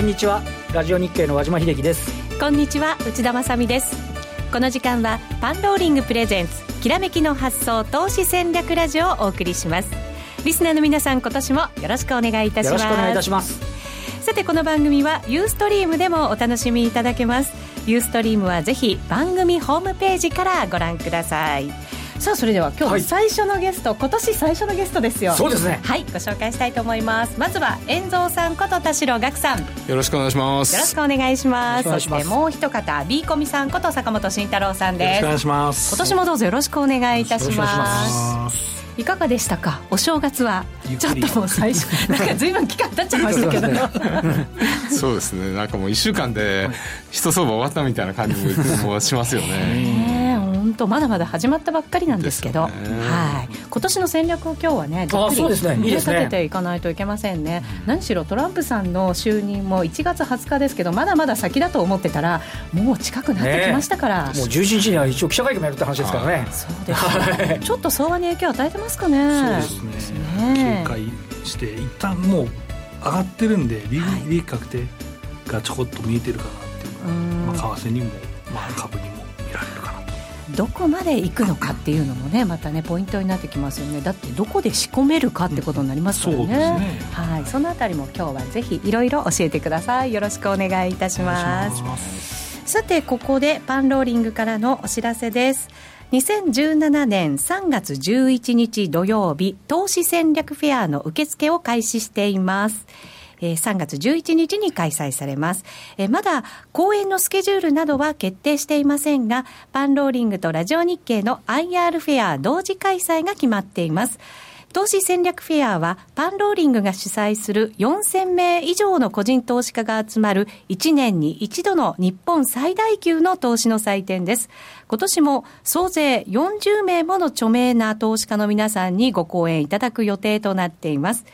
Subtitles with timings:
[0.00, 0.40] こんにちは。
[0.72, 2.10] ラジオ日経の和島秀樹です。
[2.40, 3.94] こんにちは内田まさです。
[4.50, 9.90] この時間はパンローリングプレゼンツきらめきの発想投資戦略ラジオをお送りします。
[10.42, 12.72] リスナーの皆さん今年もよろしくお願いいたします。
[12.72, 13.60] よろしくお願いいたします。
[14.22, 17.52] さてこの番組はユーストリームでもお楽しみいただけます。
[17.86, 21.70] ユーストリームはぜひ番組ホームページからご覧ください
[22.20, 25.32] さあそれでは今日最初のゲスト、はい、今年最初のゲストですよ。
[25.32, 25.80] そうですね。
[25.82, 27.38] はいご紹介したいと思います。
[27.38, 29.60] まずは遠蔵さんこと田代岳さん。
[29.88, 30.74] よろしくお願いします。
[30.74, 31.88] よろしくお願いします。
[31.88, 35.24] そしてもう一方 B コミさんこと坂本慎太郎さんです。
[35.24, 35.94] よろしくお願いします。
[35.94, 38.56] 今年もどうぞよろしくお願いいたします。
[38.98, 39.80] いかがでしたか？
[39.90, 40.66] お正月は
[40.98, 43.68] ちょっともう最初 なんか随分期間経っちゃいましたけど。
[44.90, 45.54] そうですね。
[45.54, 46.68] なんかもう1週間で
[47.10, 48.36] 一相場終わったみたいな感じ
[48.84, 50.09] も しますよね
[50.80, 62.40] 本当まだまだ始まったばっかりなんですけど、はい、今年の戦略を今日はねじっくり入れ立てていかないといけませんね、何しろトランプさんの就任も1月20日ですけどまだまだ先だと思ってたら
[62.72, 66.46] もう近くなってきましたから、ね、もう11日には一応記者会見もやるって話ですからね。
[66.50, 69.62] そうですね、ちょっと相場に影響を与えてますかね。
[69.62, 70.84] そうですね。
[70.84, 71.12] 警戒
[71.44, 72.48] して一旦もう
[73.04, 73.98] 上がってるんで利,、
[74.38, 74.86] 益確定
[75.46, 77.46] がちょこっと見えてるかなっていう。
[77.46, 78.10] のは、まあ、為替にも、
[78.54, 79.19] まあ、株にも
[80.56, 84.00] どこまで行くのかっていうのもねまたねポイントになってきますよね。
[84.00, 86.42] だってどこで仕込めるかってことになりますからね。
[86.42, 87.46] うんね、はい。
[87.46, 90.12] そのあたりも今日はぜひいろいろ教えてください。
[90.12, 92.62] よろしくお願いいたします。
[92.66, 95.68] さてここでパンローリングからのお知らせです。
[96.12, 102.88] 2017年3月11日土曜日投資戦略フェアの受付を開始しています
[103.40, 105.64] えー、3月11日に開催されます。
[105.96, 114.18] えー、まだ公演のスケジュールなどは決定していませんが、パンローリングとラジオ日経の IR フェア同時開催が決まっています。
[114.72, 124.48] 投資戦略フェアはパンローリングが主催する4000名以上の個人投資家が集まる1年に一度の日本最大級の投資の祭典です。
[124.86, 131.24] 今年も総勢40名もの著名な投資家の皆さんにご講演いただく予定となっています。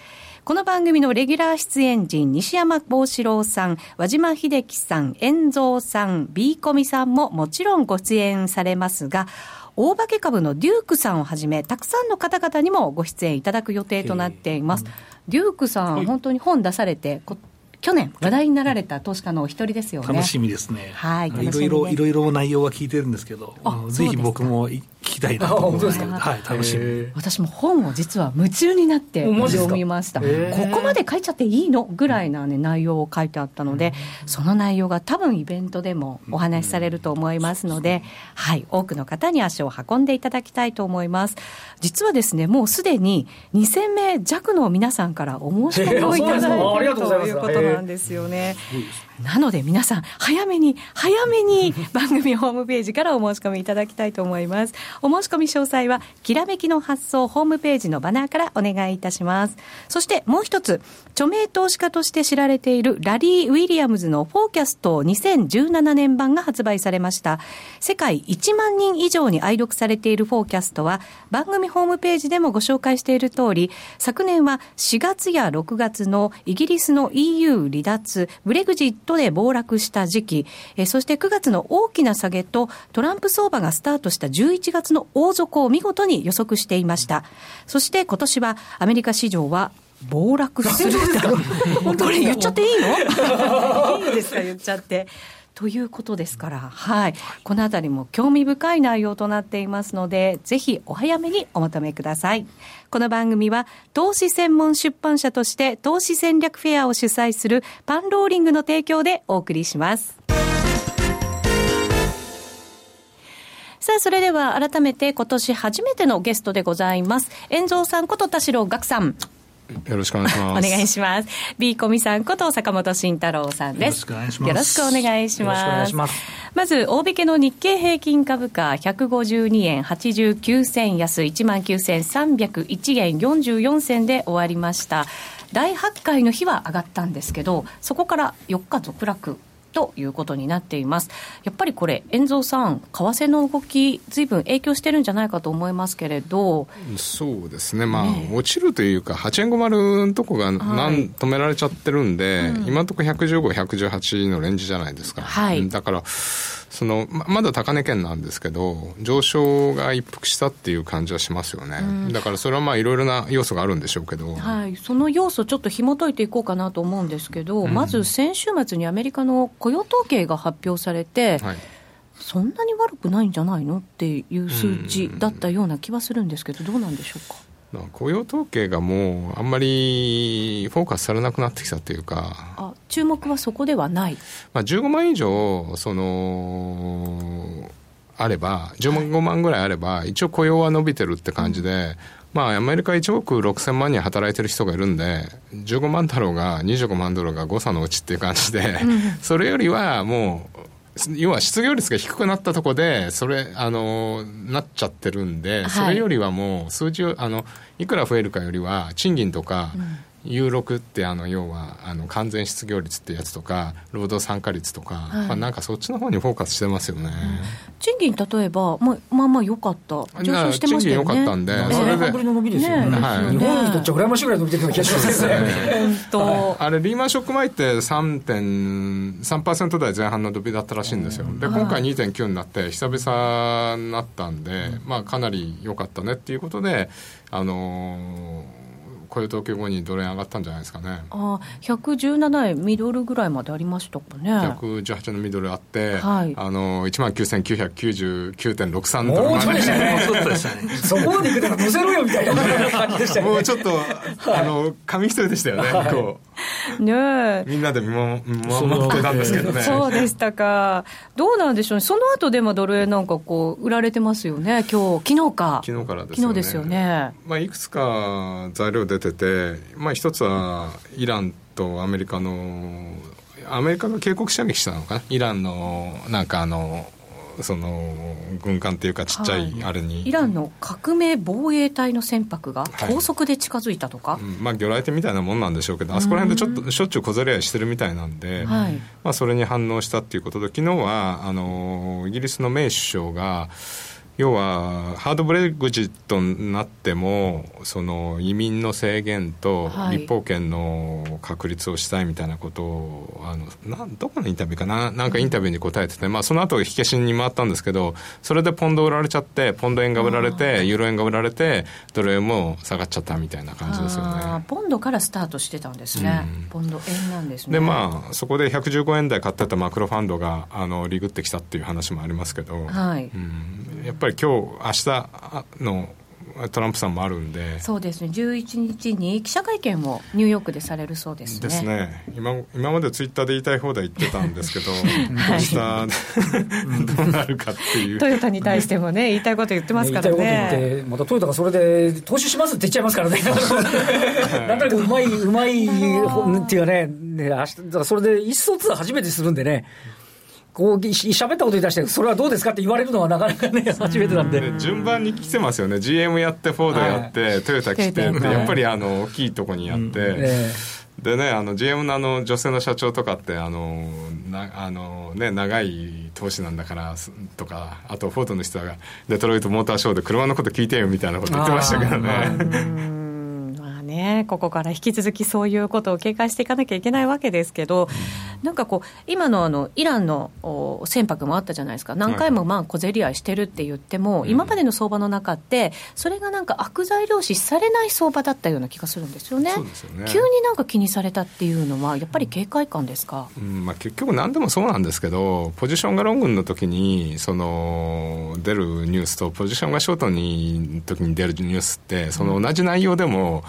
[0.46, 9.26] この番組のレギュラー出演陣、西山幸四郎さん、和島秀樹さん、遠蔵さん、B コミさんももちろんご出演されますが、
[9.74, 14.84] 大化け株のデュークさんをはじめ、たくさんの方々にもご出演いただく予定となっています。
[15.26, 17.22] デュークさん、本当に本出されて、
[17.80, 20.08] 去年話題になられた投資家のお一人ですよね。
[20.08, 20.92] 楽しみですね。
[20.94, 21.28] はい。
[21.28, 23.54] いろいろ、いろいろ内容は聞いてるんですけど、
[23.88, 26.00] ぜひ僕も聞きたいなと思います。
[26.00, 27.06] はい、楽しみ。
[27.14, 30.20] 私も本を実は夢中になって読みました。
[30.20, 30.26] こ
[30.72, 31.84] こまで書いちゃっていいの？
[31.84, 33.92] ぐらいなね、内容を書いてあったので、
[34.26, 38.02] その内容が多分イベントでもお話しされると思いますので、
[38.34, 41.36] はい、多くの方に足を運んでいただきたいと思います。
[41.80, 47.75] 実はですね、もうすでに2000名弱の皆さんからお申し込みをいただいているということなんです
[48.12, 48.56] よね。
[49.22, 54.74] なので皆さん、早めに、早めに 番組ホームページからお申し込みいただきたいと思います。
[55.02, 59.56] お申し込み詳細は、きらめきの発送ホームページのバナーからお願いいたします。
[59.88, 60.80] そしてもう一つ、
[61.12, 67.38] 著名投資家として知られているラリー・ウィリアムズのフォーキャスト2017年版が発売されました。
[67.80, 71.00] 世界1万人以上に愛読されているフォーキャストは、
[71.30, 80.46] 番組ホームページでもご紹介している通り、昨年は4月や6月のイギリスの EU 離脱、ブレグジットで暴落した時期、
[80.76, 87.22] えそして9月の大きな下げとトランプ相場がスタートした11月の大底を見事に予測していました。
[87.68, 89.70] そして今年はアメリカ市場は
[90.10, 91.96] 暴落するだろう。
[91.96, 92.88] これ言っちゃっていいの？
[94.08, 94.40] いいですか？
[94.42, 95.06] 言っちゃって。
[95.56, 97.14] ということですから、はい。
[97.42, 102.46] このあたりも興味深い内容となっていますので、ぜひお早めにお求めください。
[102.90, 110.18] この番組は、投資専門出版社として投資戦略フェアを主催するパンローリングの提供でお送りします。
[113.80, 117.30] さあ、それでは改めて今年初めてのゲストでございます。
[117.48, 119.16] 遠蔵さんこと田代岳さん。
[119.88, 120.66] よろしくお願いします。
[120.66, 121.28] お願いします。
[121.58, 123.84] B コミさんこと坂本慎太郎さんです。
[123.84, 124.48] よろしくお願いします。
[124.48, 125.94] よろしくお願いします。
[125.94, 126.14] ます
[126.54, 135.06] まず、大引けの日経平均株価、152円89銭安、19,301円44銭で終わりました。
[135.52, 139.38] 第8回の日は上がったんですけど、そこから4日続落
[139.76, 141.10] ということになっています。
[141.44, 155.20] やっぱりこれ、遠蔵さん、為替の動き、ずいぶん影響してるんじゃないかと思いますけれど、そうですね、まあ、ね、落ちるというか、8円50のとこがなん、はい、止められちゃってるんで、うん、今のところ115、118のレンジじゃないですか。
[155.20, 156.02] はい、だから
[156.76, 171.56] そのままだ高値圏なんですけど上昇が一服したっていう感じはしますよね、うん、だからそれはまあいろいろな要素があるんでしょうけど、はい、その要素ちょっと紐解いていこうかなと思うんですけど、うん、まず先週末にアメリカの雇用統計が発表されて、はい。
[172.18, 173.76] そんなに悪くないんじゃないの？
[173.76, 177.36] っていう数値だったような気はするんですけど、どうなんでしょうか？
[177.92, 184.16] 雇用統計がもうあんまりフォーカスされなくなってきたというかあ注目はそこではない、
[184.52, 187.70] まあ、15万以上その
[188.18, 191.96] あれば15万ぐらいあれば一応雇用は伸びてるって感じで、うん
[192.36, 195.24] まあ、アメリカ1億6000万人働いてる人がいるんで、
[195.54, 200.58] 15万だろうが25万だろうが誤差のうちっていう感じで、うん、それよりはもう、
[201.16, 207.44] 要は失業率が低くなったところで、それ、あの、なっちゃってるんで、はい、それよりはもう、数字を、あの、
[207.78, 209.72] いくら増えるかよりは、賃金とか、
[210.26, 217.10] うん有力ってあの要はあの完全失業率ってやつとか労働参加率とか、はい、まあ、なんかそっちの方にフォーカスしてますよね、うん、
[217.78, 219.96] 賃金例えば、まあ、まあまあ良かった。
[220.22, 221.06] 上昇してましたよね。
[221.06, 222.98] 賃金良かったんで、えー、それでぶりの伸びですよね、ね。
[222.98, 225.36] はい、日本にとっちゃ羨ましいぐらい伸びてるような気がしますね。
[225.72, 226.56] 本当。
[226.58, 231.26] あれリーマンショック前って3.3%台前半の伸びだったらしいんですよ。
[231.38, 236.88] で今回2.9になって久々になったんで、まあ、かなり良かったねっていうことで
[237.30, 238.65] あのー
[239.16, 241.02] 雇用統計後にドル円上がったんじゃないですかね。
[241.10, 244.30] あ117円ミドルぐらいまでありましたかね。
[244.30, 249.62] 118円のミドルあって、はい、あの1万9999.63ドルまで。
[250.76, 252.34] そこまでいくなら乗せろよみたいな
[252.70, 253.26] 感じでしたね。
[253.26, 253.70] もうちょっと、
[254.36, 256.25] あの紙一重でしたよね、はい、こう
[256.78, 258.22] ねみんなで見守っ
[258.90, 259.62] てたんですけどね。
[259.62, 260.84] そうでしたか。
[261.16, 261.80] どうなんでしょうね。
[261.80, 264.64] その後でもドル円なんかこう売られてますよね。
[264.70, 265.62] 今日昨日か。
[265.64, 266.34] 昨日からですよね。
[266.34, 272.92] 昨日ですよね、まあ、いくつか材料出てて、まあ、一つはイランとアメリカの
[273.48, 275.02] アメリカが警告射撃したのかな。
[275.08, 276.90] イランのなんかあの
[277.42, 277.94] その
[278.42, 288.74] 軍艦っていうかちっちゃいあれに、はい、イランの革命防衛隊の船舶が高速で近づいたとか、はいうん、まあ魚雷艇みたいなもんなんでしょうけどあそこら辺でちょっとしょっちゅう小競り合いしてるみたいなんで、はい、
[289.04, 293.48] まあ、それに反応したっていうことで昨日はあのイギリスのメイ首相が
[294.16, 303.36] 要はハードブレグジットになってもその移民の制限と立法権の確立をしたいみたいなことを、はい、あ
[303.76, 304.90] のなどこのインタビューかな？
[304.90, 314.44] なんかインタビューに答えてて、まあ、その後火消しに回ったんですけどそれでポンド売られちゃってポンド円が売られてユーロ円が売られてドル円も下がっちゃったみたいな感じですよね。
[314.48, 317.52] ポンドからスタートしてたんですね、うん、ポンド円なんですね。
[317.52, 323.82] でまあそこで115円台買ってたマクロファンドがあのリグってきたっていう話もありますけど、はい、うん。
[323.84, 325.88] やっぱり今日明日の
[326.50, 327.60] トランプさんもあるんで。
[327.60, 328.10] そうですね。
[328.12, 331.48] 11日に記者会見をニューヨークでされるそうですね。
[331.48, 332.04] ですね。
[332.14, 334.70] 今今までツイッターで言いたい放題言ってたんですけど、
[335.10, 337.98] 明日どうなるかっていう。
[337.98, 340.16] トヨタに対してもね言いたいこと言ってますからね。
[340.16, 343.18] 言いたいこと言ってまたトヨタがそれで投資しますって言っちゃいますからね。
[344.46, 346.86] なんとなくうまいうまいっていうね。
[346.86, 349.64] ね明日それで意思疎通初めてするんでね
[350.56, 354.54] こう喋ったことに対して、それはどうですかって言われるのはなかなかね、初めてなんで。
[354.58, 358.10] 順番に来てますよね、GM やって、フォードやって、はい、トヨタ来てや
[358.42, 359.84] っぱりあの大きいとこにやって。
[359.84, 359.96] うん。
[359.98, 363.84] えーでね、あの GM のあの女性の社長とかってあの
[364.30, 366.94] なあの、ね、長い投資なんだから
[367.36, 372.95] とかあとフォードの人がデトロイトモーターショーで車のこと聞いてよみたいなこと言ってましたけどね。
[373.86, 377.88] ね、ここから引き続きそういうことを警戒していかなきゃいけないわけですけど、
[378.42, 380.30] なんかこう、今のあのイランの
[380.84, 390.04] 船舶もあったじゃないですか、何回もまあ小競り合いしてるって言っても、今までの相場の中って、それがなんか悪材料視されない相場だったような気がするんですよね、よね。
[390.06, 403.44] 急になんか気にされたっていうのは、やっぱり警戒感ですか、うんまあ、結局、なんでもそうなんですけど、ポジションがロングの時にその出るニュースと、ポジションがショートに時に出るニュースって、その同じ内容でも、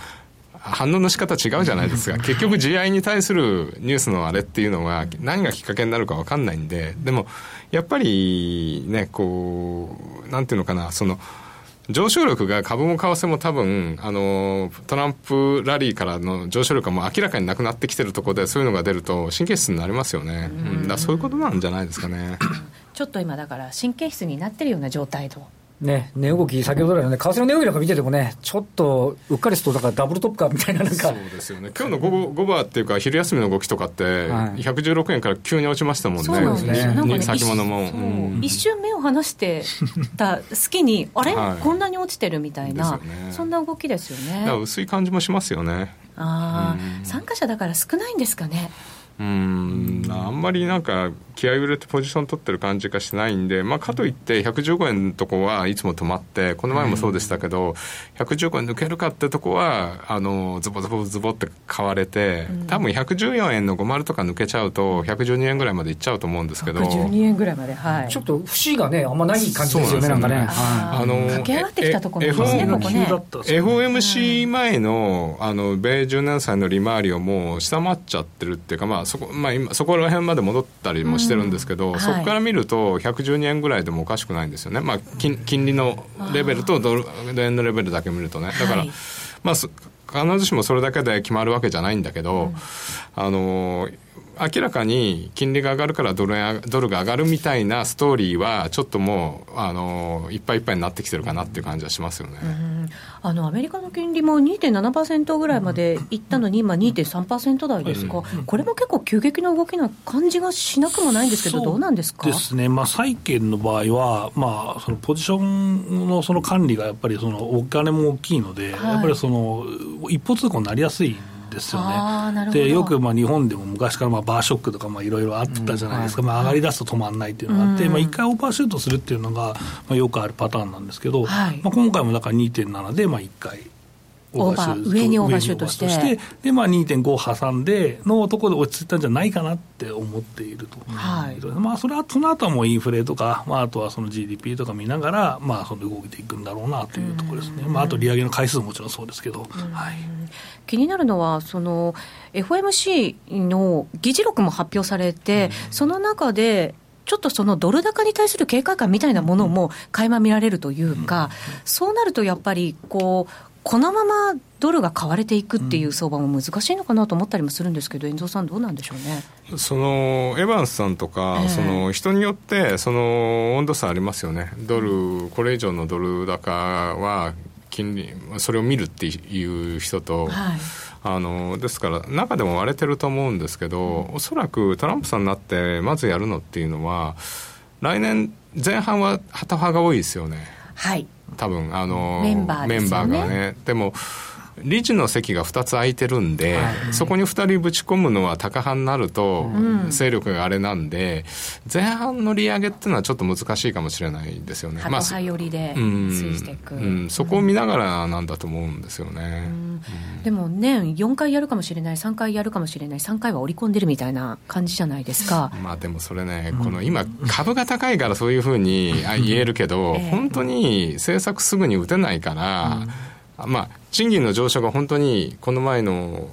[0.72, 2.18] 反応の仕方違うじゃないですか。
[2.18, 7.28] 結局 GI に対するニュースのあれっていうのは何がきっかけになるか分かんないんで、でも
[7.72, 9.98] やっぱりね、こ
[10.28, 11.20] う、なんていうのかな、その、
[11.90, 20.50] 上昇力が株も為替も多分、あの、トランプラリーからの上昇力がもう明らかになくなってきてるところでそういうのが出ると神経質になりますよね。
[20.52, 22.38] うん、だそういうことなんじゃないですかね。
[22.94, 25.48] ちょっと今だから神経質になってるような状態と
[25.80, 31.10] ね、値動き、先ほど来のね、為替の値動きなんか見ててもね、ちょっとうっかりすると、だからダブルトップかみたいな、なんか。
[31.10, 37.04] そうですよね、今日の午後午後っていうか、昼休みの動きとかって、116円から急に落ちましたもんね、そうですね。
[37.04, 39.64] ね先物も、うん、一瞬目を離して
[40.18, 43.00] た隙に、 あれ、はい、こんなに落ちてるみたいな、ね、
[43.32, 44.52] そんな動きですよね。
[44.60, 45.96] 薄い感じもしますよね。
[46.16, 48.72] ああ、参加者だから少ないんですかね。
[49.20, 50.04] うん。
[50.10, 66.82] あんまりなんか気合い入れてポジション取ってる感じがしないんで、まあ、かといって115円のとこはいつも止まってこの前もそうでしたけど、うん、115円抜けるかってとこはあのズボズボズボって買われて、多分114円の50とか抜けちゃうと112円ぐらいまでいっちゃうと思うんですけど。
[66.82, 68.10] 112円ぐらいまではい。
[68.10, 70.48] ちょっと節がねあんまない感じですよねなんかね。
[70.50, 73.08] あの駆け上がってきたところですねここね。
[73.08, 87.06] FOMC 前のあの米10年債の利回りをもう下回っちゃってるっていうかまあそこまあ今そこら辺まで戻ったりもしてるんですけど、うん、そこから見ると112円ぐらいでもおかしくないんですよね、まあ、金金利のレベルとドル
[87.38, 88.48] 円のレベルだけ見るとね。
[88.48, 88.92] だから、はい、
[89.44, 92.56] まあ必ずしもそれだけで決まるわけじゃないんだけど、うん、
[93.16, 93.90] あの
[94.40, 102.40] 明らかに金利が上がるからドルドルが上がるみたいなストーリーはちょっともうあのいっぱいいっぱいになってきてるかなっていう感じはしますよね、
[103.22, 112.26] あのアメリカの金利も2.7%ぐらいまでいったのに今2.3%台ですか、うん、これも結構急激な動きな感じがしなくもないんですけどどうなんですか？
[112.28, 119.66] ですね、まあ、債券の場合は、まあ、そのポジションのその管理がやっぱりそのお金も大きいので、はい、やっぱりその
[120.10, 121.16] 一方通行になりやすい
[121.50, 122.52] ですよね。
[122.52, 129.54] でよくまあ日本でも昔からまあバーショックとかいろいろあったじゃないですか、うん、まあ、上がり出すと止まらないっていうのがあって、うん、まあ、1回オーバーシュートするっていうのが、
[129.88, 133.60] まあ、よくあるパターンなんですけど、はい、まあ、今回もだから2.7でまあ1回。
[134.40, 149.42] オーバー上にオーバーシュートして、で、まあ、2.5挟んでのところで落ち着いたんじゃないかなって思っていると、はい、まあ、それはその後はもうインフレとか、まあ、あとはその GDP とか見ながら、まあ、その動いていくんだろうなというところですね、まあ、あと利上げの回数ももちろんそうですけど。
[149.42, 149.46] は
[149.92, 149.96] い。
[150.66, 151.96] 気になるのは、その
[152.34, 156.76] FOMC の議事録も発表されて、うん、その中で、
[157.08, 161.30] ちょっとそのドル高に対する警戒感みたいなものも垣間見られるというか、
[161.64, 169.58] そうなるとやっぱりこう、このままドルが買われていくっていう相場も難しいのかなと思ったりもするんですけど、遠藤さん、どうなんでしょうね。
[169.58, 177.34] そのエヴァンスさんとか、えー、その人によってその温度差ありますよね、ドル、これ以上のドル高は
[177.70, 180.28] 金利、それを見るっていう人と。
[180.28, 180.60] はい。
[181.04, 187.18] あのですから、中でも割れてると思うんですけど、おそらくトランプさんになって、まずやるのっていうのは、
[187.82, 188.34] 来年
[188.64, 190.38] 前半は旗派が多いですよね。
[190.74, 193.56] はい多分あのメンバー、ね、メンバーがね。
[193.66, 193.94] でも
[194.64, 199.50] 理事の席が2つ空いてるんで、はい、そこに2人ぶち込むのは高派になると、
[199.90, 201.26] 勢力があれなんで、
[201.72, 204.82] 前半の利上げっていうのはちょっと難しいかもしれないですよね。
[204.90, 209.50] まあ、寄りで推していく、うん、そこを見ながらなんだと思うんですよね。
[210.24, 215.52] でも年4回やるかもしれない、3回やるかもしれない、3回は織り込んでるみたいな感じじゃないですか。
[215.62, 222.88] まあでもそれね、この今、株が高いからそういうふうに言えるけど、えー、本当に政策すぐに打てないから、
[223.46, 226.28] まあ、賃金の上昇が本当にこの前の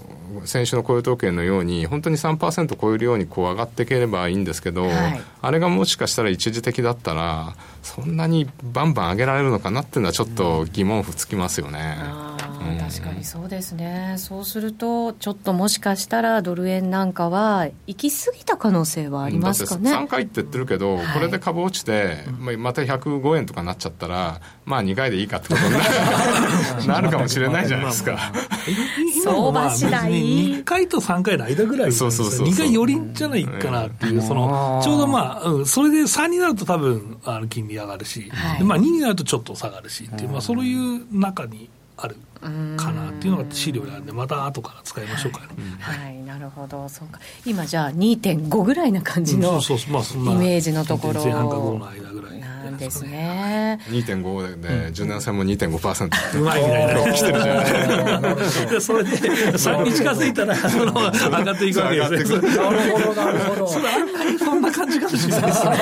[0.45, 11.99] 先週の雇用統計のように本当に3%超えるようにこう上がっていければいいんですけど、はい、あれがもしかしたら一時的だったらそんなにバンバン上げられるのかなっていうのはちょっと疑問符つきますよね。
[12.01, 12.34] うん、
[12.79, 19.95] 確かにそうですね、そうすると、ちょっともしかしたらドル円なんかは、行き過ぎた可能性はありますかね。
[19.95, 22.25] 3回って言ってるけど、はい、これで株落ちて、
[22.59, 27.11] また105円とかなっちゃったら、まあ2回でいいかってことになる。
[27.15, 28.33] かもしれないじゃないですか。
[29.23, 30.11] 相場次第。
[30.11, 45.47] 2回と3回の間ぐらいそうそうそう2回寄りじゃないかなっていう、そのちょうどまあ、うん、それで3になると多分あの金利上がるし、はい、まあ、2になるとちょっと下がるしっていう、まあ、そういう中にあるかなっていうのが資料なんでまた後から使いましょうか、ね、
[45.81, 46.89] はい、はい、なるほど。
[46.89, 47.21] そうか。
[47.47, 51.23] 今じゃあ2.5ぐらいな感じのイメージのところ。
[51.23, 53.79] 前半か5の間ぐらいなんですね。
[53.89, 57.13] 2.5で、ね、柔軟性も2.5%うまいみたいな。
[57.13, 58.81] 来てるじゃない。
[58.81, 63.69] それで3に近づいたら その上がっていくわけですねなるほどなるほど。
[63.69, 65.77] それあんまりそんな感じかもしれないですね。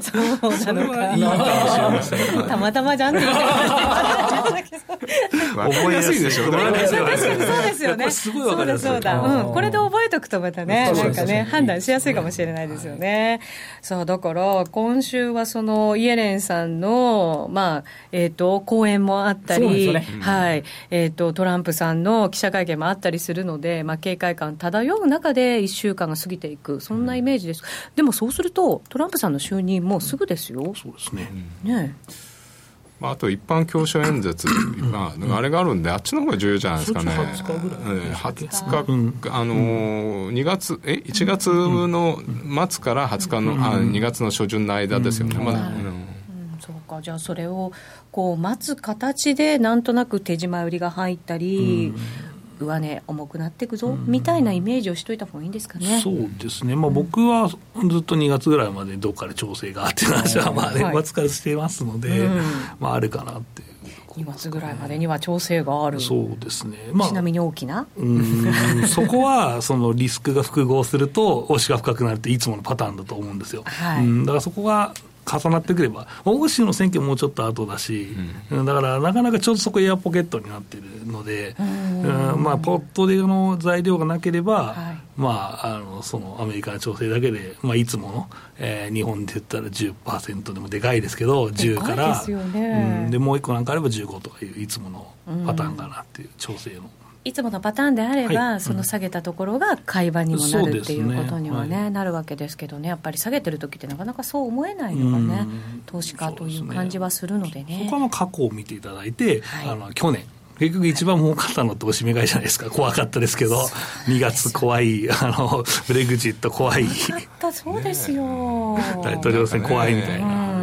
[0.00, 0.18] そ
[0.48, 3.26] うなのかたまたまじゃんって。
[3.26, 3.34] 言
[5.54, 8.88] 覚えやすいでしょ確かにそうですよねすごいわかりやすい。
[8.88, 9.52] そうだうん。
[9.52, 13.40] これで覚えとくとまたねなんかね判断しやすいかもしれないですよね。
[13.82, 20.64] さあだから今週はそのイエレンさんのまあえっと講演もあったりはい。
[20.90, 27.62] えっとトランプさんの記者会見もあったりするのでまあ警戒感漂う中で1週間が過ぎていくそんなイメージです。
[27.96, 30.72] でもそうするとトランプさんの就任もうすぐですよ。
[30.74, 31.30] そうですね。
[31.62, 31.94] ね
[33.00, 34.48] まあ、あと一般教書演説、
[34.90, 37.12] まあ、あれがあるんで、あっちの方が重要じゃないですかね。
[37.12, 38.12] 20日ぐらい。
[38.12, 42.20] 20日、あのー、2月、え、1月の
[42.68, 45.36] 末から20日の、あ2月の初旬の間ですよね。
[45.38, 46.18] まだ、うん。
[46.58, 47.00] そうか。
[47.00, 47.72] じゃあそれを
[48.10, 51.94] こう待つ形でなんとなく手締ま売りが入ったり、
[52.58, 56.00] 上値重くなっていくぞ、みたいなイメージをしといた方がいいんですかね。
[56.02, 57.58] そうですね、まあ、僕はずっ
[58.02, 62.28] と2月ぐらいまでどっかで調整があって話は、まあ、年末からしてますので、
[62.80, 63.68] まあ、あるかなっていう。
[64.16, 66.00] 2月ぐらいまでには調整がある。
[66.00, 67.86] そうですね、まあ、ちなみに大きな？
[67.96, 68.86] うん。
[68.88, 74.24] そこはそのリスクが複合すると押しが深くなるっていつものパターンだと思うんですよ、はい、うん。
[74.24, 74.92] だからそこが
[75.28, 78.16] 重なってくれば、欧州の選挙もうちょっと後だし、
[78.50, 81.62] うん、だからなかなかちょっとそこエアポケットになってるので、う
[82.36, 82.42] ん。
[82.42, 85.28] まあ、ポットでの材料がなければ、はい、ま
[85.62, 93.08] あ、あのそのアメリカの調整だけで、まあ、いつもの、えー、日本で言ったら10%でもでかいですけど、10から、で、ね。
[93.12, 95.06] うん、もう一個なんかあれば15とかいういつもの
[95.46, 96.90] パターンかなっていう調整の。
[97.28, 105.46] いつものパターンであれば、はい、その下げたところが買い場にもなるっていうことにはね、ねはい、なるわけですけどね、やっぱり下げてる時ってなかなかそう思えないのがね、
[105.84, 107.86] 投資家という感じはするのでね。
[107.90, 110.24] そこは過去を見ていただいて、はい、あの去年。
[110.58, 112.68] 結局一番儲かったのっておしめ買いじゃないですか。
[112.68, 113.60] 怖かったですけど、
[114.06, 116.86] 2月怖い、あの、ブレグジット怖い。
[117.52, 118.76] そうですよ。
[119.04, 120.57] 大統領選怖いみたいな。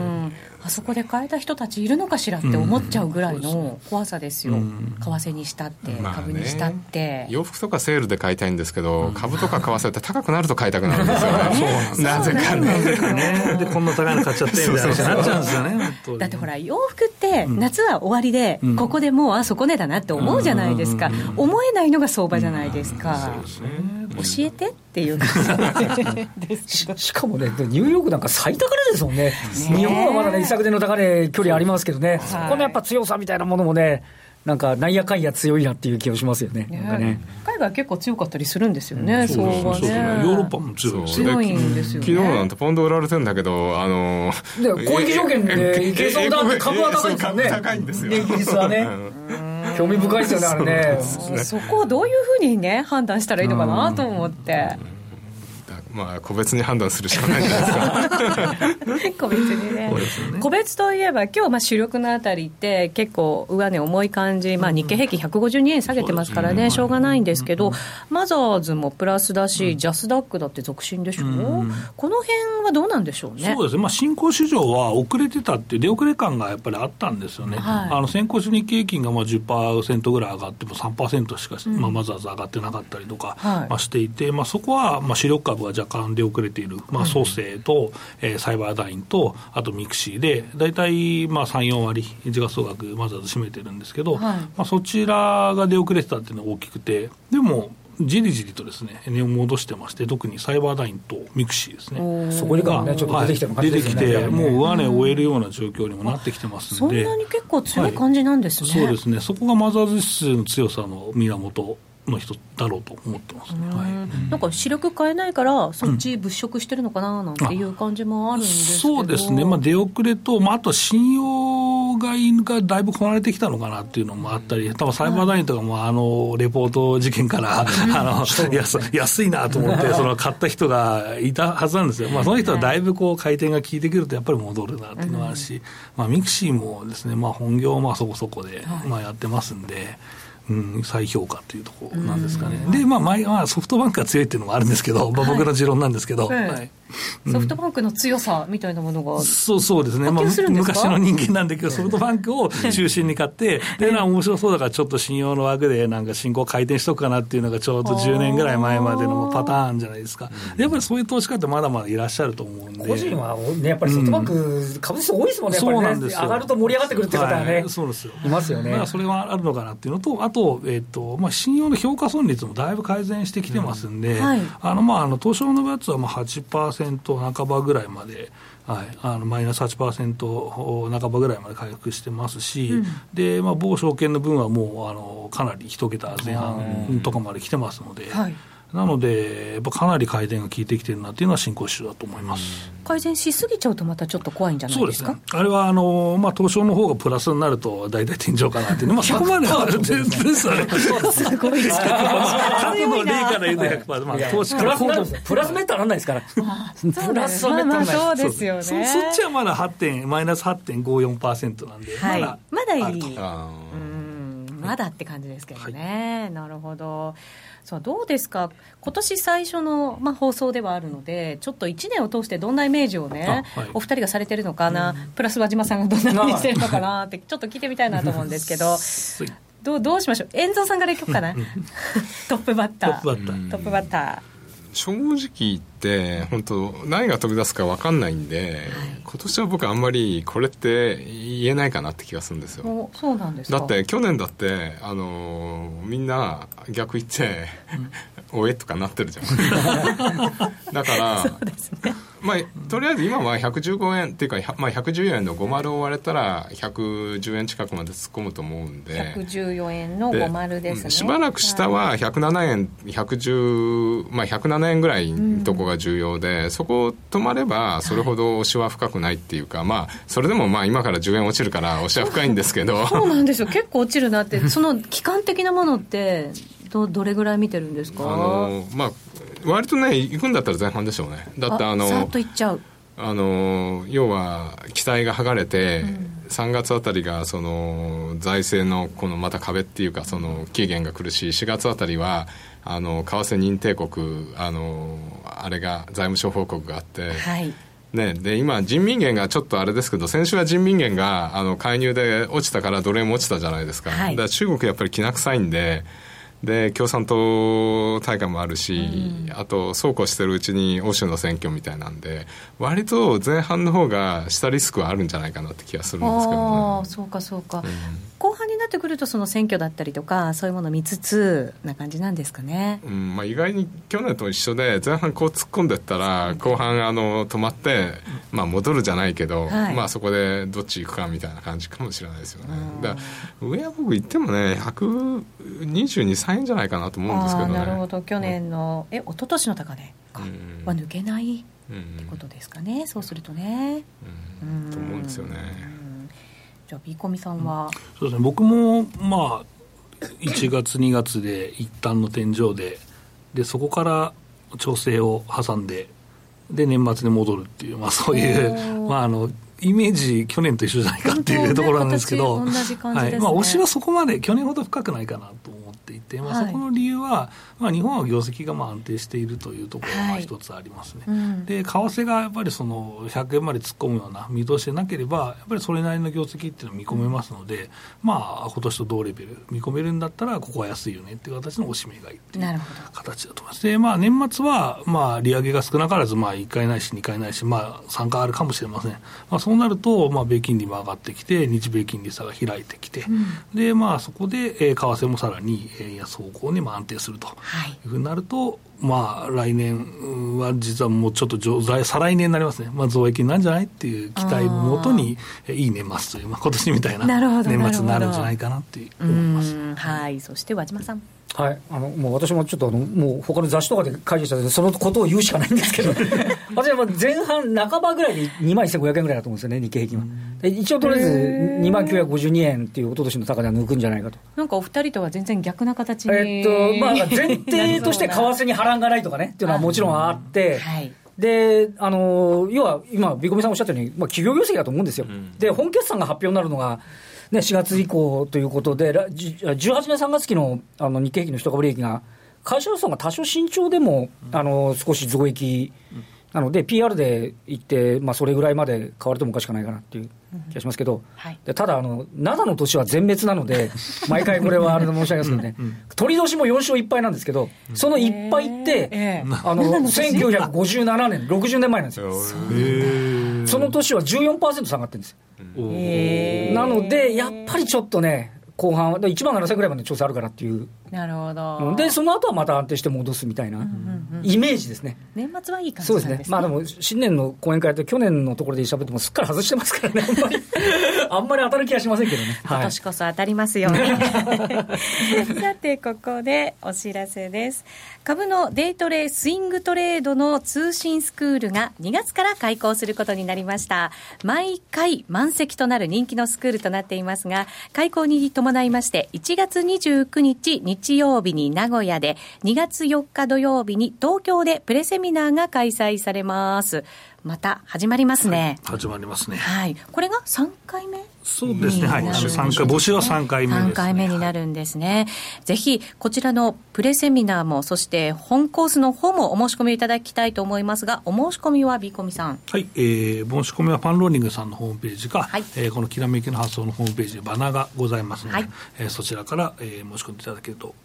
[0.66, 11.38] あそこで買えた人たちいるのかしらって思っちゃうぐらいの怖さですよ、うん、為替にしたって、株にしたって、洋服とかセールで買いたいんですけど、株とか為替って高くなると買いたくなるんですよね、
[12.04, 13.58] なぜかね。
[13.60, 23.36] で、こんな高いの買っちゃってみたいな話になっちゃうんですよね、だってほら、洋服って、夏は終わりで、ここでもう、あ、底値だなって思うじゃないですか、思えないのが相場じゃないですか。
[24.16, 25.28] 教えてっていう感
[26.48, 34.04] じ ししかもね、ニューヨークなんか最高値ですもんね、日本はまだね、一昨年の高値距離ありますけどね、そこのやっぱ強さみたいなものもね、
[34.46, 36.68] なんか、なんやかんや強いなっていう気がしますよね。
[36.70, 39.62] ね海外結構強かったりするんですよね、うん、そうね。
[39.64, 47.50] ヨーロッパも強い強いんですよ、ね、昨日なんてポンド売られてるんだけど、あのー、公益条件でいけそうだって株は高いですよね。
[47.50, 48.12] 高いんですよ。
[48.14, 48.88] イギリスはね。
[49.78, 51.44] 興味深いですよね、あれね。
[51.44, 54.78] そこをどういうふうにね、判断したらいいのかなと思って。
[55.96, 59.18] まあ、個別に判断するしかないじゃないですか。
[59.26, 67.72] 個別にね、ね、個別といえば、今日まあ主力のあたりって、結構、上値重い感じ、まあ、日経平均152円下げてますからね、しょうがないんですけど、
[68.10, 71.28] マザーズもプラスだし、ジャスダックだって続伸でしょ、う。
[71.96, 73.54] この辺はどうなんでしょうね。
[73.56, 97.72] そうですね、まあ、新興市場は遅れてたっていう、出遅れ感がやっぱりあったんですよね、はい、あの先行日経平均がまあ10%ぐらい上がっても3%しか、まあ、マザーズ上がってなかったりとか、まあ、していて、まあ、そこはまあ主力株は若干出遅れている、まあ、創生と、えー、サイバーダインと、あとミクシーで、大体まあ3、4割、時価総額、まずは占めてるんですけど、はい、まあ、そちらが出遅れてたっていうのが大きくて、でも、
[98.02, 102.32] じりじりとですね、値を戻してまして、特にサイバーダインとミクシーですね。
[102.32, 107.04] そこにかね、ちょっと出てきて、ねはい、出てきて、もう上値を追えるような状況にもなってきてますんで。
[107.04, 108.70] そんなに結構強い感じなんですね。
[108.70, 109.20] はい、そうですね。
[109.22, 113.54] そこがマザーズ指数の強さの源の一つだろうと思ってます。
[113.54, 127.66] ね、はい、なんか主力買えないから、そっち物色してるのかななんていう感じもあるんですけど、そうですね、まあ、出遅れと、まあ、あと信用買いがだいぶこなれてきたのかなっていうのもあったり、多分サイバーダインとかも、あのレポート事件から、 あ
[128.04, 135.62] の安安いなと思って、その買った人がいたはずなんですよ、まあ、その人はだいぶこう回転が効いてくると、やっぱり戻るなっていうのがあるし、
[135.98, 139.98] まあ、ミクシーもですね、まあ、本業はまあそこそこで、まあ、やってますんで。
[140.50, 142.58] うん、再評価というところなんですかね。
[142.72, 146.72] で、まあ、前はソフトバンクが強いっていうのもあるんですけど、まあ、僕の持論なんですけど、はい、はい
[147.32, 168.14] ソフトバンクの強さみたいなものが、そうそうですね、まあ、昔の人間なんだけど、ソフトバンクを中心に買って、 で、な面白そうだから、ちょっと信用の枠で、なんか進行回転しとくかなっていうのが、ちょうど10年ぐらい前までのパターンじゃないですか、やっぱりそういう投資家ってまだまだいらっしゃると思うんで、個人はね、やっぱりソフトバンク、株主多いですもんね、そうなんです上がると盛り上がってくるって方はね、そうですよ。
[168.24, 168.70] いますよね。
[168.70, 178.32] だからそれはあるのかなっていうのと、あと、えっ、とまあ、信用の評価損率もだいぶ改善してきてますんで、あのまあ、あの東証のやつはまあ8%半ばぐらいまで、
[178.66, 188.10] はい、あのマイナス8%半ばぐらいまで回復してますし、うん、でまあ、某証券の分はもうあのかなり一桁前半とかまで来てますので。
[188.12, 188.36] はい
[188.76, 200.68] なので、やっぱかなり改善が効いてきてるなっていうのは進行手だと思います、改善しすぎちゃうと、またちょっと怖いんじゃないですか、ね、あれはあの、まあ、東証の方がプラスになると、大体天井かなっていう、 まあ、そこまでは全然ですよね。
[201.14, 208.62] すごい ですか、過去の例から言うと100%、まあ、投資からプラスめったらなんないですから、プラスはめったらそうですよね。
[208.62, 208.70] そ。
[208.70, 208.84] そっ
[209.14, 213.16] ちはまだ8点、マイナス8.54%なんで、はい、まだまだいい。
[213.16, 214.06] うん
[214.66, 217.14] まだって感じですけどね、はい、なるほど。
[217.66, 227.06] さあどうですか、今年最初の、まあ、放送ではあるので、ちょっと1年を通してどんなイメージをね、はい、お二人がされてるのかな、うん、プラス和島さんがどんなイメージしてるのかな？
[227.08, 228.78] って、ちょっと聞いてみたいなと思うんですけど。
[229.64, 230.30] どうどうしましょう？
[230.34, 231.34] 遠藤さんからいこうかな
[232.30, 233.02] トップバッター。
[233.02, 233.16] ト
[233.58, 234.35] ップバッター
[234.76, 238.60] 正直言って本当何が飛び出すか分かんないんで、はい、
[239.04, 242.90] 今年は僕あんまりこれって言えないかなって気がするんですよ。
[242.94, 247.48] そうなんですだって去年だってあのみんな逆言って、
[248.34, 249.26] うん、 おえとかなってるじゃん。
[250.74, 252.38] だからそうですねまあ、
[252.70, 259.14] とりあえず今は115円っていうか、まあ、114円の50を割れたら110円近くまで突っ込むと思うんで。
[259.16, 260.90] 114円の50ですね。
[260.90, 272.86] しばらく下は107円110、まあ、107円ぐらいのとこが重要で、うん、そこ止まればそれほど押しは深くないっていうか、はい、まあそれでもまあ今から10円落ちるから押しは深いんですけど。
[272.88, 273.48] そうなんですよ。
[273.48, 276.32] 結構落ちるなってその期間的なものって
[276.70, 278.04] どどれぐらい見てるんですか？
[278.04, 278.92] あのまあ
[279.46, 281.28] 割とね行くんだったら前半でしょうね。
[281.38, 282.62] だってあのさっと行っちゃう。
[282.98, 291.30] あの要は期待が剥がれて、うん、3月あたりがその財政のこのまた壁っていうかその期限が苦しい。
[291.30, 292.28] 4月あたりは
[292.64, 297.54] あの為替認定国あのあれが財務省報告があって、はい、
[297.96, 305.84] ね、で今、人民元がちょっとあれですけど、先週は人民元があの介入で落ちたから、ドル円も落ちたじゃないですか、はい、だから中国やっぱりきな臭いんで、
[306.46, 312.28] で共産党大会もあるし、うん、あとそうこうしてるうちに欧州の選挙みたいなんで
[312.60, 317.72] 割と前半の方が下リスクはあるんじゃないかなって気がするんですけど、ね、そうかそうか、うん、
[318.66, 327.94] なってくるとその選挙だったりとかそういうものを見つつな感じなんですかね、うんまあ、意外に去年と一緒で前半こう突っ込んでったら後半あの止まって、
[328.32, 332.56] まあ、戻るじゃないけど、はい、まあ、そこでどっち行くかみたいな感じかもしれないですよね。
[332.82, 333.02] だか
[333.42, 337.54] ら上は僕言ってもね122、3円じゃないかなと思うんですけどね。
[337.54, 338.02] なるほど。
[338.02, 340.22] 去年の、え一昨年の高値か、
[340.66, 341.44] は抜けないっ
[342.00, 343.84] てことですかね、そうするとね、
[344.42, 345.85] うん、と思うんですよね
[346.68, 348.24] じゃあビーコミさんは、そうですね。
[348.24, 349.46] 僕もまあ
[350.20, 352.80] 1月2月で一旦の天井で
[353.34, 354.14] でそこから
[354.58, 355.88] 調整を挟んで
[356.50, 359.30] で年末に戻るっていう、まあ、そういう、まあ、あの
[359.62, 363.20] イメージ、去年と一緒じゃないかっていうところなんですけど、ねね、はい。
[363.20, 371.18] まあ、推しはそこまで、去年ほど深くないかなと思っていて、まあ、そこの理由は、まあ、日本は業績がまあ安定しているというところが一つありますね、はい。
[371.18, 377.70] うん、で為替がやっぱりその100円まで突っ込むような見通しでなければ、やっぱりそれなりの業績っていうのを見込めますので、うん、
[378.04, 382.62] まあ今年と同レベル、見込めるんだったら、ここは安いよねっていう形のおしめ買いっていう
[382.94, 383.64] 形だと思います。
[383.64, 388.92] で、まあ、年末はまあ利上げが少なからず、まあ、1回ないし、2回ないし、まあ、3回あるかもしれません。
[388.92, 388.98] ま
[389.38, 397.32] あ、そうなると、まあ、米金利も上がってきて、日米金利差が開いてきて、うん、でまあ、そこで、えー、為替もさらに円安方向にまあ安定するとい
[397.86, 407.06] うふうになると、まあ、来年は実はもうちょっと再来年になりますね、まあ、増益なんじゃないっていう期待をもとに、いい年末という、まあ今年みたいな
[407.44, 409.76] 年末になるんじゃないかなって思います。
[409.76, 411.02] はい、そして和島さん。
[411.36, 415.90] はい、あのもう私もちょっとあのもう他の雑誌とかで書いてたのでそのことを言うしかないんですけど
[416.56, 420.06] 私は前半半ばぐらいで2万1500円ぐらいだと思うんですよね日経平均は、
[420.48, 421.10] 一応とりあえず
[421.62, 424.20] 2万952円っていう一昨年の高値は抜くんじゃないかと。
[424.36, 430.94] なんかお二人とは全然逆な形にえっとまあ前提として為替に波乱がないとかねっていうのはもちろんあって、はい。
[431.18, 436.82] で、あの要は今、ビコミさんおっしゃったように、まあ、企業業績だと思うんですよ、うん、で本決算が発表になるのが、
[437.32, 439.56] ね、4月以降ということで、18
[439.88, 442.02] 年3月期のあの日経平均の一株利益が、
[442.44, 445.72] 会社予算が多少慎重でも、あの少し増益
[446.36, 450.10] なので、PR でいって、まあ、それぐらいまで変われてもおかしくないかなっていう
[450.50, 453.72] 気がしますけど、はい、でただあの、灘の年は全滅なので、
[454.10, 455.56] 毎回これはあれで申し上げますけどね、
[455.96, 462.12] 鳥年も4勝1敗なんですけど、その1敗って、えー、あの1957年、60年前なんですよ。
[463.46, 465.16] その年は14%下がってるんです。
[466.52, 466.54] よ。
[466.54, 470.68] なので、やっぱりちょっとね、後半は、1万7000ぐらいまで調整あるからっていう。
[470.96, 471.76] なるほど。
[471.76, 473.68] で、その後はまた安定して戻すみたいな、
[474.24, 474.96] イメージですね。
[475.14, 476.10] 年末はいい感じですね。
[476.10, 476.32] そうですね。
[476.32, 480.38] まあでも、新年の講演会って去年のところで喋ってもすっかり外してますからね、あんまり。
[481.12, 482.40] あんまり当たる気がしませんけどね。
[482.46, 483.98] 今年こそ当たりますよ、ね。
[485.42, 487.66] さて、ここでお知らせです。
[488.06, 493.92] 株のデイトレスイングトレードの通信スクールが2月から開講することになりました。
[494.24, 506.84] 毎回満席となる人気のスクールとなっていますが、開講に伴いまして、1月29日日曜日に名古屋で、2月4日土曜日に東京でプレセミナーが開催されます。
[507.24, 508.60] また始まりますね。
[508.64, 509.38] はい、始まりますね。
[509.38, 509.76] はい。
[509.92, 511.04] これが3回目？
[511.26, 515.08] そうですね、はい、3回、募集は3回目です、ね、3回目になるんですね。
[515.44, 522.40] ぜひ、こちらのプレセミナーも、そして本コースの方もお申し込みいただきたいと思いますが、お申し込みはビコミさん。
[522.50, 530.76] はい、えー、申し込みはパンローニングさんのホームページか、はい、えー、このきらめきの発想のホームページにバナーがございますので、はい、えー、そちらから、えー、申し込んでいただけると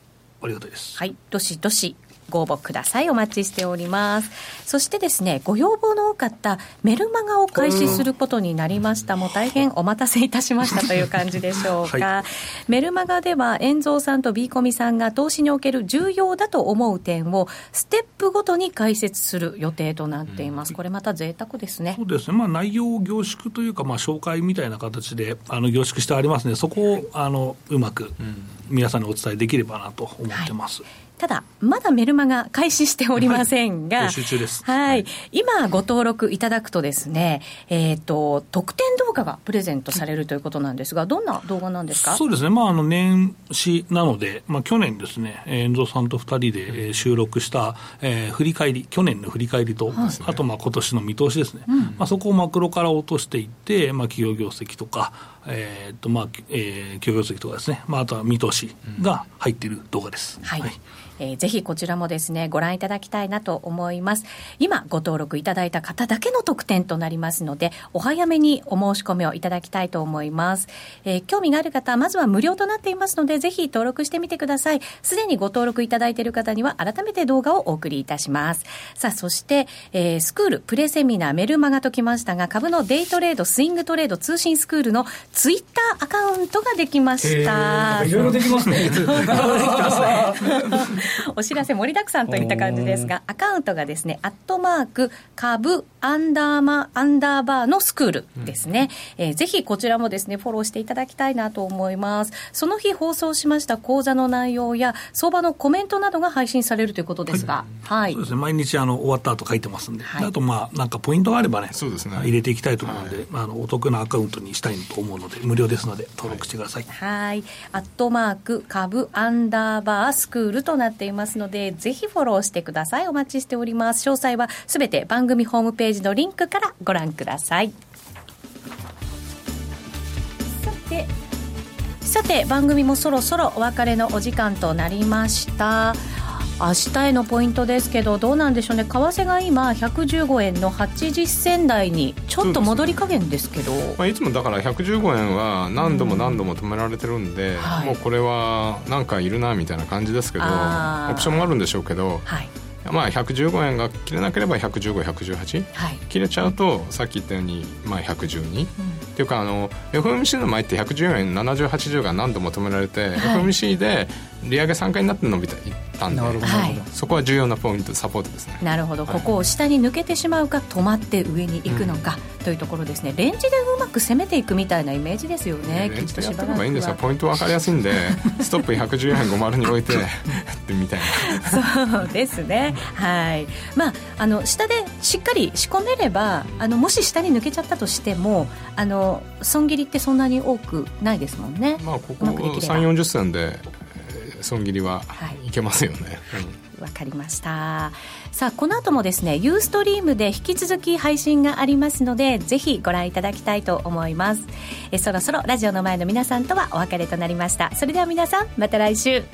[0.43, 0.97] ありがたいです。
[0.97, 1.95] はい、どしどし
[2.31, 3.11] ご応募ください。
[3.11, 4.31] お待ちしております。
[4.65, 9.17] そしてですね、ご要望の多かったメルマガを開始することになりました。
[9.17, 12.07] もう大変お待たせいたしましたという感じでしょうか。
[12.07, 20.73] はい、メルマガでは、遠蔵さんとビーコミさんが投資における重要だと思う点を、ステップごとに解説する予定となっています。
[20.73, 21.95] これまた贅沢ですね。
[21.97, 22.37] そうですね。
[22.37, 28.13] まあ内容を凝縮というか、まあ紹介みたいな形で、あの凝縮してありますので、そこを、あの、うまく
[28.69, 30.83] 皆さんにお伝えできればなと思ってます。
[30.83, 35.05] はいただ、まだメルマガ開始しておりませんが、はい。
[35.33, 42.17] 今ご登録いただくとですね、えっ、ー、と、特典動画がプレゼントされるということなんですが、どんな動画なんですか？
[42.17, 42.49] そうですね。
[42.49, 51.65] まあ、あの、年始なので、まあ、去年ですね、遠藤さんと二人で収録した、えー、振り返り、去年の振り返りと、はい、あと、まあ、今年の見通しですね。
[51.69, 55.13] うん、まあ、そこをマクロから落としていって、まあ、企業業績とか、
[55.47, 60.41] えーとまあえー、企業業績とかですね、まあ、あとは見通しが入っている動画です。
[60.43, 60.73] はい、はい
[61.21, 64.25] えー、ぜひこちらもですね、ご覧いただきたいなと思います。
[64.59, 70.67] 今ご登録いただいた方だけの特典となりますので、お早めにお申し込みをいただきたいと思います。
[71.05, 74.81] えー、興味がある方、まずは無料となっていますので、ぜひ登録してみてください。
[75.03, 78.65] すでにご登録いただいている方には、改めて動画をお送りいたします。
[78.95, 85.65] さあ、そして、えー、スクール、プレセミナー、メルマガときましたが、株のデイトレード、スイングトレード、通信スクールのツイッ
[85.99, 88.05] ターアカウントができました。
[88.05, 88.91] いろいろできますね。
[91.37, 98.89] お知らせ盛りだくさんといった感じですが、アカウントがですね、アットマーク、株、アンダーマ、アンダーバーのスクールですね。
[99.19, 102.33] うん、えー、ぜひこちらもですね、フォローしていただきたいなと思います。
[102.53, 108.01] その日放送しました講座の内容や、相場のコメントなどが配信されるということですが、はい。
[108.01, 116.85] はい、そうですね、毎日あの終わった後書いてますんで、はい、あとまあ、なんかポイントがあればね、そうですね入れていきたいと思うので、はい、あのお得なアカウントにしたいと思うので、無料ですので、登録してください。
[116.85, 117.45] はい。
[117.73, 123.09] アットマーク、株、アンダーバー、スクールとなってていますので、ぜひフォローしてください。
[123.09, 124.09] お待ちしております。
[124.09, 127.73] 詳細はすべて番組ホームページのリンクからご覧ください。
[130.63, 131.07] さて、
[132.03, 135.95] さて番組もそろそろお別れのお時間となりました。
[136.61, 138.85] 明日へのポイントですけどどうなんでしょうね。
[138.85, 152.49] 為替が今115円の80銭台にちょっと戻り加減ですけど、ね、まあ、いつもだから115円は何度も何度も止められてるんで、うん、もうこれはなんかいるなみたいな感じですけどオプションもあるんでしょうけど、はい。
[152.93, 158.67] まあ、115円が切れなければ115、118、はい、切れちゃうとさっき言ったように、まあ、112、うん、っ
[159.15, 164.09] ていうかあの FMC の前って114円70、80が何度も止められて、はい、FMC で
[164.45, 165.57] 利上げ3回になって伸びた
[166.09, 166.23] ったんで、
[166.93, 168.59] そこは重要なポイントサポートですね。
[168.63, 173.13] なるほど、ここを下に抜けてしまうか止まって上に行くのか、というところですね。
[173.17, 176.95] レンジでうまく攻めていくみたいなイメージですよね、レンジでやってればいいんですよ。
[176.95, 177.93] ポイント分かりやすいんで
[178.41, 179.97] ストップ110円50に置いてっ
[180.67, 181.01] てみたい
[181.43, 181.99] な。
[181.99, 182.75] そうですね。
[182.95, 183.47] はい。
[183.77, 191.77] まああの下でしっかり仕込めればあのもし下に抜けちゃったとしてもあの損切りってそんなに多くないですもんね。
[191.85, 193.59] まあここ3 4 0銭で
[194.43, 195.03] 損切りは
[195.47, 195.51] い。
[195.51, 196.19] けますよね。
[196.81, 197.93] わ、かりました。
[198.33, 204.47] さあこの後もですねユーストリームで引き続き配信がありますのでぜひご覧いただきたいと思います。
[204.91, 207.75] えそろそろラジオの前の皆さんとはお別れとなりました。
[207.75, 209.25] それでは皆さんまた来週。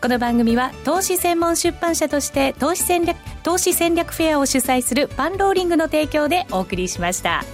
[0.00, 7.44] この番組は投資専門出版社として投資戦略投資戦略フェアを主催するパンローリングの提供でお送りしました。